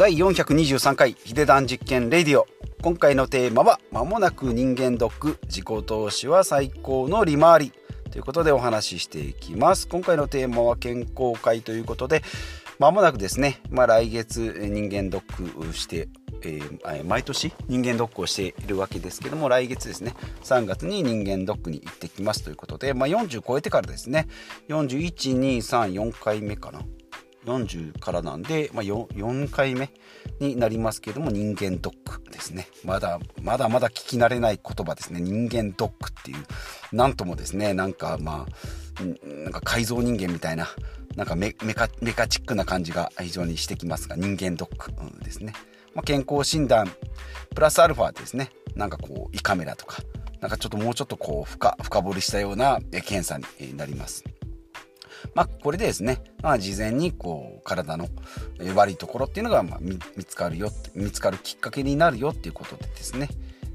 [0.00, 2.46] 第423回ヒデダン実験レディオ。
[2.80, 5.38] 今回のテーマは間もなく人間ドック。
[5.42, 7.72] 自己投資は最高の利回り。
[8.10, 9.86] ということでお話ししていきます。
[9.88, 12.22] 今回のテーマは健康会ということで
[12.78, 16.08] 間もなくですね、まあ、来月人間ドックして
[16.42, 20.14] えー、毎年人間ドックをしているわけですけども来月ですね。
[20.44, 24.28] 3月に人間ドックに行ってきますということで、まあ、40超えてからですね。
[24.70, 26.80] 41234回目かな。
[27.46, 29.90] 40からなんで、まあ4、4, 回目
[30.40, 32.68] になりますけれども人間ドックですね。
[32.84, 35.20] まだまだまだ聞き慣れない言葉ですね。
[35.20, 36.36] 人間ドックっていう。
[36.92, 40.68] なんともですねなんかまあなんか改造人間みたいな
[41.16, 44.92] なんかメカメカチックな感じが非常にしてきますが人間ドック、
[45.24, 45.54] ですね、
[45.94, 46.90] まあ、健康診断
[47.54, 48.50] プラスアルファですね。
[48.74, 50.02] なんかこう胃カメラとか
[50.40, 54.24] なんかちょっともうちょっとこう深深掘りしたような検査になります。
[55.34, 58.08] まあ、これでですね、まあ、事前にこう体の
[58.74, 63.28] 悪いところっていうのがま見つかるよ見つかるきっかけになるよっていうことでですね、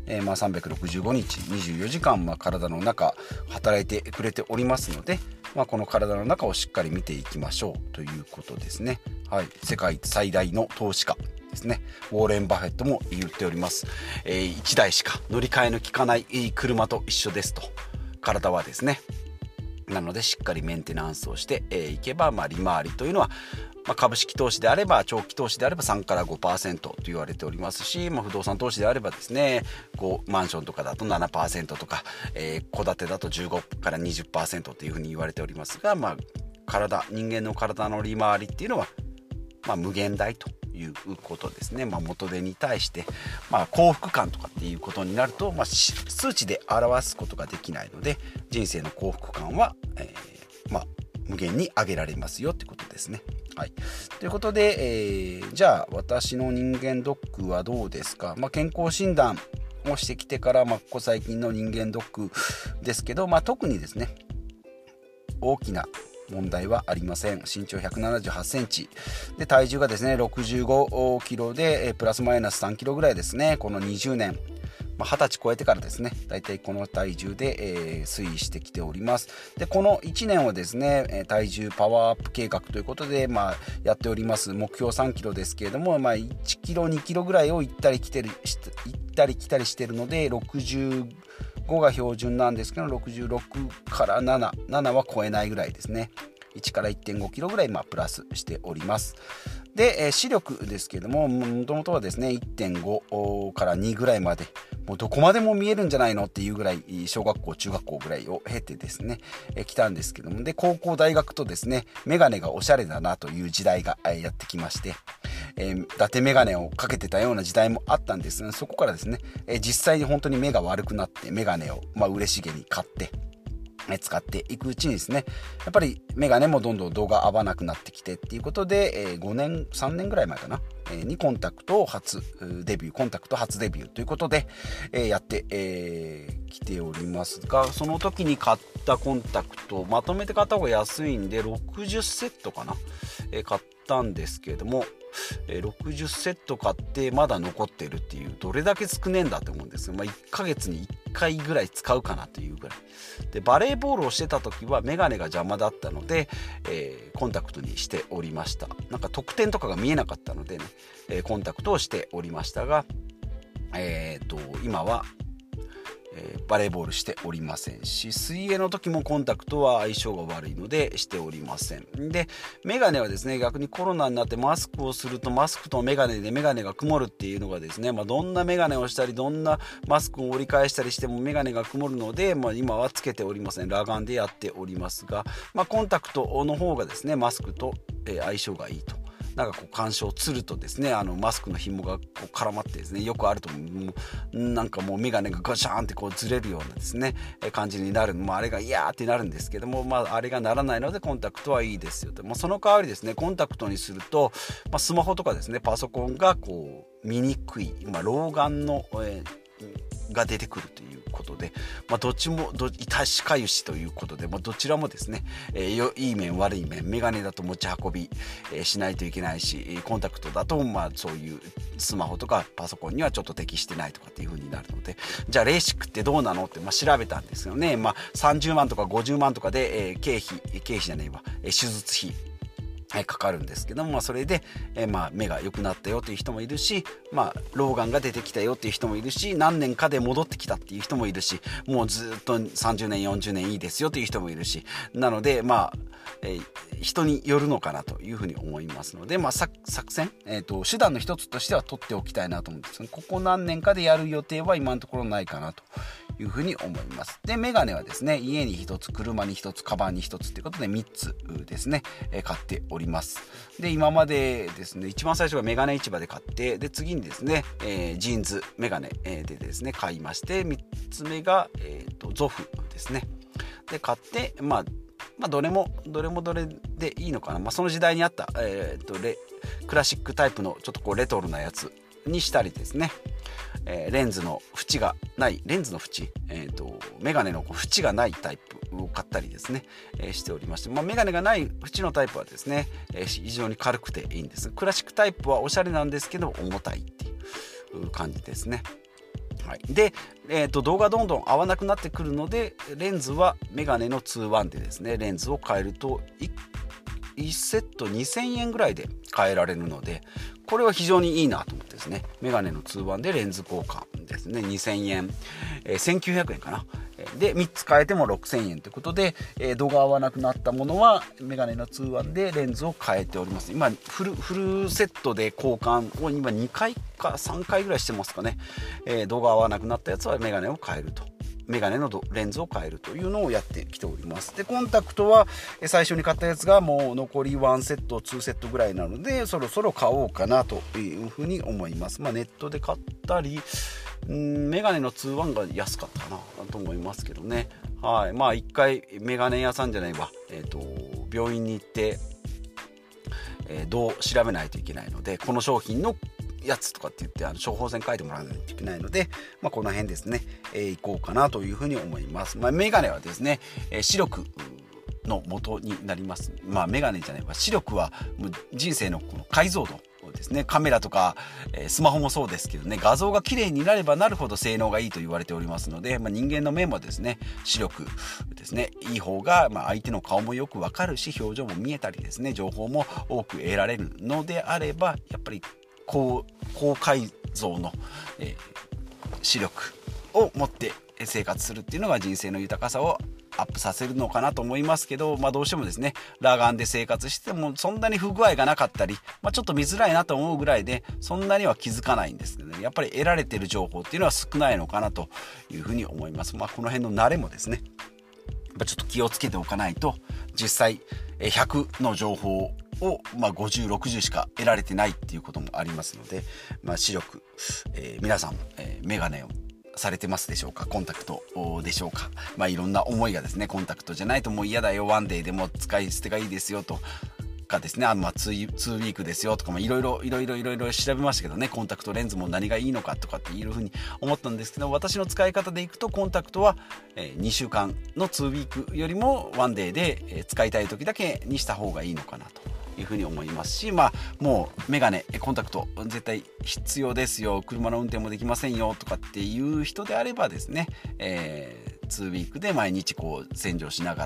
[0.05, 3.15] えー、ま365日24時間ま体の中
[3.49, 5.19] 働いてくれておりますので、
[5.55, 8.99] まあ、この体の中をしっかり見ていきましょうということですね。
[9.29, 11.17] はい、世界最大の投資家
[11.51, 11.81] ですね。
[12.11, 13.87] ウォーレン・バフェットも言っております、
[14.25, 17.61] えー、1台しか乗り換えの利かない車と一緒ですと。
[18.25, 18.99] 体はですね
[19.87, 23.29] なのでしっかりメンテナンスをしてい、えー、けば、まあ、利回りというのは、
[23.85, 29.63] まあ、株式投資であれば長期投資であれば3から5%と言われておりますし、まあ、不動産投資であればですね
[29.97, 36.17] こうマンションとかだと7%とか戸、えー、建てだと15から20%というふうに言われておりますが、まあ、
[36.65, 38.87] 体人間の体の利回りっていうのは、
[39.67, 43.05] まあ、無限大ということですね、まあ、元手に対して、
[43.49, 48.17] まあ、幸福感とかっていうことになると、まあ、数値で表すことができないので
[48.49, 50.87] 人生の幸福感は、えー、まあ、
[51.27, 53.21] 無限に上げられますよってことですね。
[53.55, 53.73] はい、
[54.19, 59.39] ということで、えー、じゃあ私の人間ドックはどうですか、ま、健康診断
[59.89, 62.31] をしてきてから、ま、ここ最近の人間ドック
[62.83, 64.13] ですけど、まあ、特にですね
[65.39, 65.85] 大きな
[66.29, 67.39] 問題はありません。
[67.39, 68.89] 身長178センチ。
[69.37, 73.57] で体重がですね65キロでプラスマイナス3キロぐらいですね。
[73.57, 74.37] この20年。
[74.97, 79.29] ま20歳超えてからですね大体この体重で、えー、推移してきております。
[79.57, 91.09] でこの1年はですね体重パワーアップ計画ということで、まあ、やっております目標3キロですけれども、まあ、1キロ2キロぐらいを行ったり来てる行ったり来たりしてるので60
[91.67, 96.11] 5が標準なんですけど66から77は超えないぐらいですね。
[96.55, 99.15] 1から1.5キロぐらいまあプラスしております。
[99.75, 104.45] で、え、視力ですけどももともとはですね1.5から2ぐらいまで
[104.87, 109.19] もうどこまでも見えるんじゃないのっていうぐらい小学校中学校ぐらいを経てですね、
[109.55, 114.95] え、来たんですけどもで高校大学とですねメガネがおしゃれだなという時代がえやってきまして
[115.57, 123.09] えー、伊達メガネをかけてたような時代もあったんですがそこからですね、え、実際に本当に目が悪くなってメガネを、まあ、嬉しげに買って
[123.99, 125.25] 使っていくうちにですね
[125.63, 132.21] やっぱりメガネもどんどん動画合わなくなってきてっていうことで、え、5年3年ぐらい前かな、え、にコンタクトを初
[132.63, 134.47] デビューコンタクト初デビューということで、
[134.91, 142.75] え、やってえー、ておりますがその時に買ったコンタクトまとめて買った方が安いんで60セットかな、
[143.31, 144.85] え、買ったんですけれども
[145.47, 152.77] 60セット買ってまだ残ってるっていうどれだけ少ねえんだって思うんですよ、まあ、1ヶ月に1回ぐらい使うかなというぐらい。
[153.31, 156.29] でバレーボールをしてた時は眼鏡が邪魔だったので、
[156.69, 158.67] えー、コンタクトにしておりました。
[158.89, 160.65] なんか得点とかが見えなかったのでね、
[161.09, 162.85] えー、コンタクトをしておりましたが
[163.73, 165.03] えーと今は
[166.15, 171.85] えー、バレーボールしておりませんし水泳の時もコンタクトは相性が悪いのでしておりません。
[172.09, 172.27] で
[172.63, 183.69] メガネはですね逆にコロナになってマスクをするとマスクとメガネでメガネが曇るっていうのがですね、まあ、どんなメガネをしたりどんなマスクを折り返したりしてもメガネが曇るので、まあ、今はつけておりません。
[183.69, 187.73] 裸眼でやっておりますが、まあ、コンタクトの方がですねマスクと、
[188.05, 189.04] 相性がいいと。
[189.35, 193.93] なんかこう干渉つるとですねあのマスクの紐がこう絡まってですねよくあると思
[194.33, 197.15] うなんかもう眼鏡がガシャーンってこうずれるようなですね
[197.51, 204.31] 感じになる、まあ、あれがいやーってなるんですけども、まあ、あれがならないのでコンタクトはいいですよと、まあ、その代わりですねコンタクトにすると、
[204.71, 211.51] まあ、スマホとかですねパソコンがこう見にくい、まあ、老眼の、えー、が出てくるということで、
[211.87, 215.23] まあ、どっちもど致しかゆしということで、まあ、どちらもですね、
[215.53, 218.09] えー、いい面悪い面メガネだと持ち運び、
[218.53, 221.39] えー、しないといけないしコンタクトだと、まあ、そういう
[221.77, 224.97] スマホとかパソコンにはちょっと適してないとかっていう風になるので
[225.29, 232.34] じゃあレーシックってどうなのって、まあ、調べたんですよね、まあ、30万とか50万とかで、えー、経費経費じゃねえわ、え、手術費。
[232.95, 234.41] はい、かかるんですけども、まあ、それで、
[234.73, 244.63] えー、まあ、目が良くなったよという人もいるし、まあ、老眼が出てきたよっていう人もいるし、何年かで戻ってきたっていう人もいるし、もうずっと30年、40年いいですよという人もいるし、
[244.93, 245.73] なので、まあ、
[246.21, 246.43] えー、
[246.79, 249.51] 人によるのかなというふうに思いますので、まあ、作
[249.89, 255.63] 戦、えーと、手段の一つとしては取っておきたいなと思うんですここ何年かでやる予定は今のところないかなと
[256.19, 257.19] いうふうに思います。
[257.23, 261.15] で、メガネはですね、家に1つ、車に1つ、カバンに1つということで3つ
[261.45, 261.83] ですね、
[262.23, 263.19] 買っております。
[263.59, 270.57] で、今までですね、一番最初はメガネ市場で買って、で、次にですね、えー、ジーンズ、メガネでですね、買いまして、3
[270.91, 273.07] つ目が、えーと、ゾフですね。
[273.71, 274.65] で、買って、まあ、
[275.17, 277.39] まあ、どれも、どれもどれでいいのかな。
[277.39, 279.17] まあ、その時代にあった、えーと、レ
[279.67, 281.71] クラシックタイプのちょっとこうレトロなやつ
[282.05, 282.91] にしたりですね、
[283.65, 289.63] えー、レンズの縁がないレンズの縁、えーと、メガネの縁がないタイプを買ったりですね、
[289.97, 294.49] えー、しておりまして、まあ、メガネがない縁のタイプはですね、えー、非常に軽くていいんです。
[294.51, 297.11] クラシックタイプはおしゃれなんですけど重たいってい
[297.81, 298.63] う感じですね。
[299.45, 299.93] はい、で、
[300.27, 306.31] えーと、動画どんどん合わなくなってくるのでレンズはメガネの2-1でですねレンズを変えると 1,
[307.17, 310.01] 1セット2000円ぐらいで変えられるので
[310.45, 312.03] これは非常にいいなと思ってですね。
[312.21, 314.41] メガネの通話でレンズ交換ですね。
[314.41, 315.09] 2000円、
[315.65, 316.65] えー、1900円かな。
[317.19, 323.51] で3つ変えても6000円ということで、えー、度が合わなくなったものはメガネの通話でレンズを変えております。
[323.51, 324.33] 今フルフ
[324.63, 328.37] ルセットで交換を今2回か3回ぐらいしてますかね、
[328.85, 331.14] えー、度が合わなくなったやつはメガネを変えると。
[331.47, 334.35] メガネのレンズを変えるというのをやってきております。
[334.35, 335.27] でコンタクトは
[335.65, 342.01] 最初に買ったやつがもう残り1セット2セットぐらいなのでそろそろ買おうかなというふうに思います。
[342.01, 342.77] まあ、ネットで買っ
[343.07, 343.39] たり
[344.09, 347.49] んメガネの2-1が安かったかなと思いますけどね。
[347.81, 348.13] はい。
[348.13, 350.09] まあ一回メガネ屋さんじゃないわ。
[350.29, 350.59] えっ、ー、と
[351.11, 351.97] 病院に行って
[353.47, 355.95] えー、どう調べないといけないのでこの商品の
[356.45, 359.09] やつとかって言ってあの処方箋書いてもらわないといけないので、
[359.41, 360.21] まあ、この辺ですね、
[360.53, 362.37] えー、行こうかなというふうに思います。
[362.37, 363.39] まあ、メガネはですね、
[363.71, 364.25] えー、視力
[365.05, 366.33] の元になります。
[366.43, 367.33] まあ、メガネじゃないわ。
[367.33, 369.79] 視力はもう人生のこの解像度
[370.11, 370.43] ですね。
[370.43, 371.15] カメラとか、
[371.53, 372.77] えー、スマホもそうですけどね。
[372.81, 377.85] 画像が綺麗になればなるほど性能がいいと言われておりますので、まあ、人間の目もですね視力
[378.35, 378.71] ですね。
[378.91, 382.33] いい方が、まあ、相手の顔もよくわかるし表情も見えたりですね。
[382.33, 385.41] 情報も多く得られるのであればやっぱり
[385.85, 387.71] 高高解像の、
[388.19, 389.73] えー、視力
[390.13, 390.71] を持って
[391.03, 392.97] 生活するっていうのが人生の豊かさを
[393.37, 405.09] アップさせるのかなと思いますけど、まあ、どうしてもですね裸眼で生活してもそんなに不具合がなかったり、まあ、ちょっと見づらいなと思うぐらいでそんなには気づかないんですけどねやっぱり得られてる情報っていうのは少ないのかなと
[405.49, 406.35] いうふうに思います。
[406.37, 407.61] まあ、この辺の慣れもですね
[408.65, 409.95] ちょっと気をつけておかないと
[410.33, 410.81] 実際
[411.19, 412.51] 100の情報
[412.81, 416.23] を、まあ、5060しか得られてないっていうこともありますので、
[416.63, 417.23] まあ、視力、
[417.73, 419.29] えー、皆さん、えー、メガネを
[419.77, 420.65] されてますでしょうか？
[420.65, 421.21] コンタクト
[421.61, 422.09] でしょうか？
[422.37, 424.87] まあいろんな思いがですねコンタクトじゃないともう嫌だよ。
[424.87, 426.79] ワンデーでも使い捨てがいいですよと
[427.47, 427.85] かですね。
[427.85, 431.49] あまあ 2, 2ウィークですよとかもいろいろいろいろいろいろ調べましたけどね。
[431.49, 436.55] コンタクトレンズも何がいいのかとかっていうふうに思ったんですけど私の使い方でいくとコンタクトは、
[436.95, 442.41] え2週間の2ウィークよりもワンデーで使いたい時だけにした方がいいのかなと。
[442.77, 447.41] いうふうに思いますし、まあ、もうメガネコンタクト絶対必要ですよ。
[447.45, 450.67] 車の運転もできませんよとかっていう人であればですね、
[450.99, 454.05] えー、2ウィークで毎日こう洗浄しなが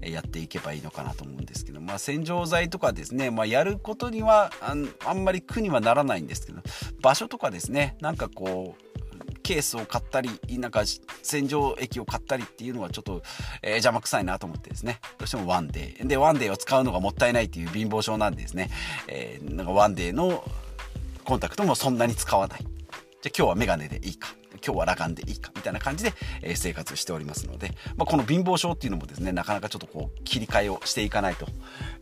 [0.00, 6.60] らやっていけばいいのかなと思うんですけど、まあ、洗浄剤とかですね、まあ、やることにはあんまり苦にはならないんですけど
[7.00, 8.89] 場所とかですねなんかこう
[9.50, 10.30] ケースを買ったり
[10.60, 10.84] なんか
[11.24, 13.20] 洗浄液を買ったりっていうのはちょっと、
[13.62, 15.00] えー、邪魔くさいなと思ってですね。
[15.18, 16.06] どうしてもワンデー。
[16.06, 18.70] でワンデーを使うのがもったいないっていう貧乏症なんでですね、
[19.08, 20.44] えー、なんかワンデーの
[21.24, 22.60] コンタクトもそんなに使わない。
[22.60, 22.70] じゃあ
[23.26, 24.28] 今日はメガネでいいか。
[24.64, 31.46] 今日は裸眼でいいかみたいな感じで、え、生活しておりますので、まあ、この貧乏症っていうのもですねなかなかちょっとこう切り替えをしていかないと、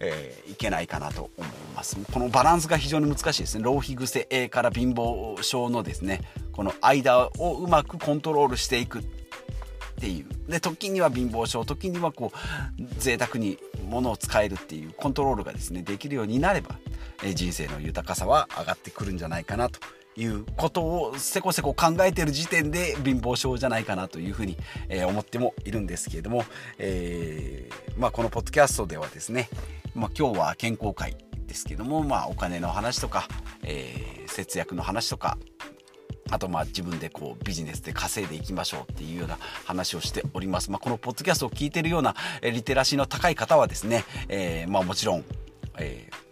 [0.01, 1.97] えー、いけないかなと思います。
[2.13, 3.65] このバランスが非常に難しいですね。
[3.65, 6.21] 浪費癖から貧乏症のですね
[6.53, 9.03] この間をうまくコントロールしていくっ
[10.01, 10.51] ていう。
[10.51, 16.79] で時には貧乏症時にはこう贅沢に物を使えるっていうコントロールがですねできるようになれば、
[17.23, 19.81] え人生の豊かさは上がってくるんじゃないかなと
[20.19, 24.57] いうことをせこせこ考えてる時点で貧乏症じゃないかなというふうに、
[24.89, 26.45] え思ってもいるんですけれども、
[26.79, 29.49] えー、まあ、このポッドキャストではですね、
[29.95, 33.29] まあ、今日は健康会ですけども、まあ、お金の話とか、
[33.63, 35.39] えー、節約の話とか
[36.31, 40.71] あとまあ自分でこうビジネスで稼いでいきましょうっていうような話をしております。
[40.71, 45.25] まあ、このポッドキャストを聞いてるようなリテラシーの高い方はですね、えー、まあもちろん、
[45.79, 46.28] えー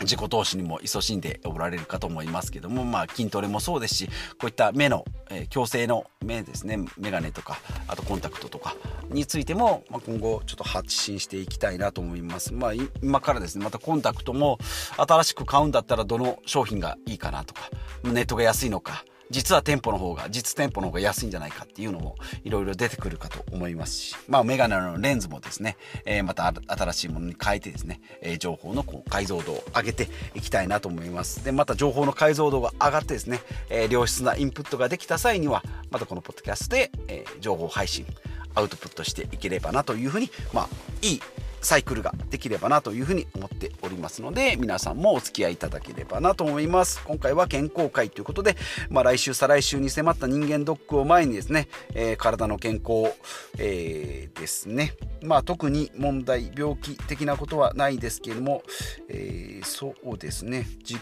[0.00, 4.06] 自己投資にも勤しんでおられるかと思いますけども、まあ、筋トレもそうですし
[4.38, 8.74] こういった目の、えー、矯正の目ですねメガネとかあとコンタクトとか
[9.10, 14.58] についても、まあ、今後ちょっと発信していきたいなと思います、まあ、今からですねまたコンタクトも
[14.96, 17.62] 新しく買うんだったらどの商品がいいかなとか
[18.04, 31.44] ネットが安いのか実は店舗の方が、実店舗の方が安いんじゃないかっていうのもいろいろ出てくるかと思いますし、まあメガネのレンズもですね、えー、また新しいものに変えてですね、えー、情報のこう解像度を上げていきたいなと思います。
[31.44, 38.06] で、また情報の解像度が上がってですね、えー、良質なインプットができた際には、またこのポッドキャストで、え情報配信、
[38.54, 40.68] アウトプットしていければなというふうに、まあ、
[41.02, 41.22] いい
[41.60, 47.02] サイクルができればなというふうに思っておりますので皆さんもお付き合いいただければなと思います。
[47.04, 48.56] 今回は健康会ということで、
[48.88, 53.14] まあ、来週再来週に迫った人間ドックを前にですね、えー、体の健康、
[53.58, 54.94] えー、ですね。
[55.22, 58.62] まあ特に問題病気的なことはないですけれども、
[59.08, 60.66] えー、そうですね。
[60.78, 61.00] 自己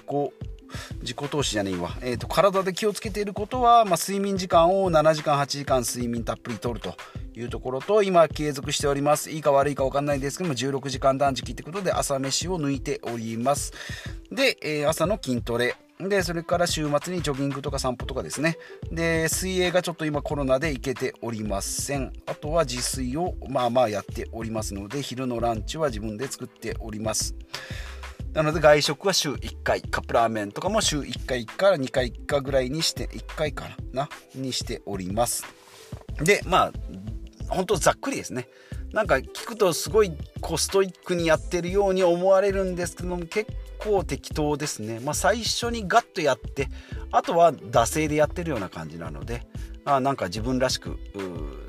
[1.01, 6.95] 自己投資じゃねえわ、えーと、体で気をつけていることは、まあ、睡眠時間を7時間8時間睡眠たっぷりとると
[7.35, 13.73] いうところと今継続しておりますいいか悪いか分かんないですけども16時間断食ってことで朝飯を抜いております
[14.31, 18.57] で、えー、朝の筋トレで、それから週末にジョギングとか散歩とかですね。
[18.93, 22.13] で、水泳がちょっと今コロナで行けておりません。
[22.27, 27.35] あとは自炊をまあまあやっておりますので、昼のランチは自分で作っております。
[28.35, 35.45] なので外食は週1回、カップラーメンとかも週1回から2回かぐらいにして、1回かな、にしております。
[36.21, 36.73] で、まあ、
[37.49, 38.49] 本当ざっくりですね。
[38.93, 44.99] なんか聞くとすごいコストイックにやってるように思われるんですけども結構適当ですね。
[45.01, 46.69] まあ最初にガッとやって
[47.13, 49.47] あとは惰性でやってるような感じなので
[49.89, 50.99] あなんか自分らしく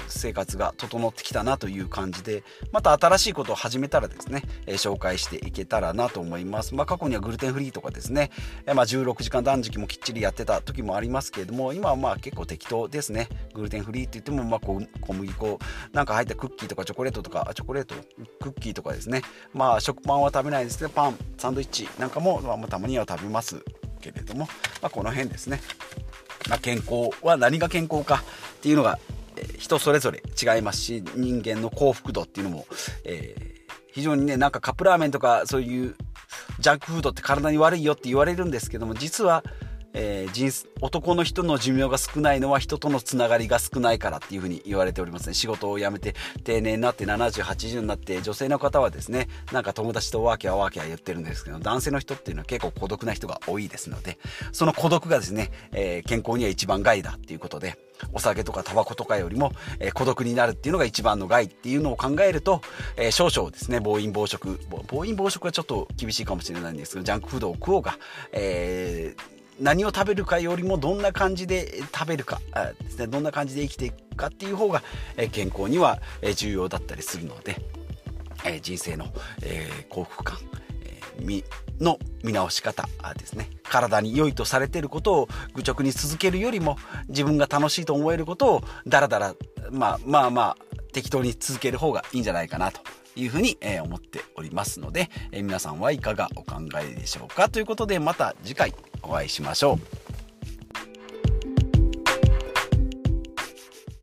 [0.10, 8.32] 生活が整ってきたなという感じでまた新しいことを始めたらですね、えー、紹介していけたらなと思います、まあ、過去にはグルテンフリーとかですね、
[8.66, 13.30] えー、まあ、16時間断食もきっちりやってた時もありますけれども今はまあ結構適当ですね。
[13.54, 15.60] グルテンフリーって言ってもまあ小麦粉
[15.94, 17.96] なんか入ったクッキーとかチョコレートとかチョコレート
[18.42, 19.22] クッキーとかですね。
[19.54, 23.64] まあ食パンは食べないですけどパンサンドイッチなんかも、まあ、たまには食べます
[24.02, 24.48] けれども、
[24.82, 25.62] まあ、この辺ですね。
[26.50, 28.24] まあ、健康は何が健康か
[28.56, 29.00] っていうのが、
[29.38, 32.66] えー、人それぞれ違いますし人間の幸福度っていうのも、
[33.06, 35.96] えー、非常にねなんかカップラーメンとかそういう
[36.60, 39.44] ジャンクフードって体に悪いよって言われるんですけども実は
[39.94, 45.34] えー、人男の人の寿命が少ないのは人とのつながりが少ないからっていうふうに言われておりますね。
[45.34, 54.18] 仕事を辞めて定年になって7080になって女性の方はですねなんか友達とワーキャーワーキャー言ってるんですけど男性の人っていうのは結構孤独な人が多いですので
[54.52, 57.78] その孤独がですね、えー、健康には一番害だっていうことで
[58.14, 62.62] お酒とかタバコとかよりも、えー、孤独になるっていうのが一番の害っていうのを考えると、
[62.96, 67.98] え、少々ですね暴飲暴食暴飲暴食はちょっと厳しいかもしれないんですけどジャンクフードを食おうが、
[68.32, 72.42] えー何を食べるかよりもどんな感じで食べるか
[72.82, 74.82] ですねどんな感じで生きていくかっていう方が
[75.32, 76.00] 健康には
[76.36, 77.58] 重要だったりするので
[78.62, 79.08] 人生の
[79.90, 80.38] 幸福感
[81.80, 82.88] の見直し方
[83.18, 89.36] ですね体に良いとされていることを愚直に続けるよりも自分が楽しいと思えることをだらだら
[89.72, 90.58] まあまあまあ
[90.92, 92.82] 適当に続ける方がいいんじゃないかなと
[93.16, 98.74] いうふうに思っておりますので皆さんはいかがお考えでしょうかということでまた次回。
[99.04, 99.99] お会いしましょう。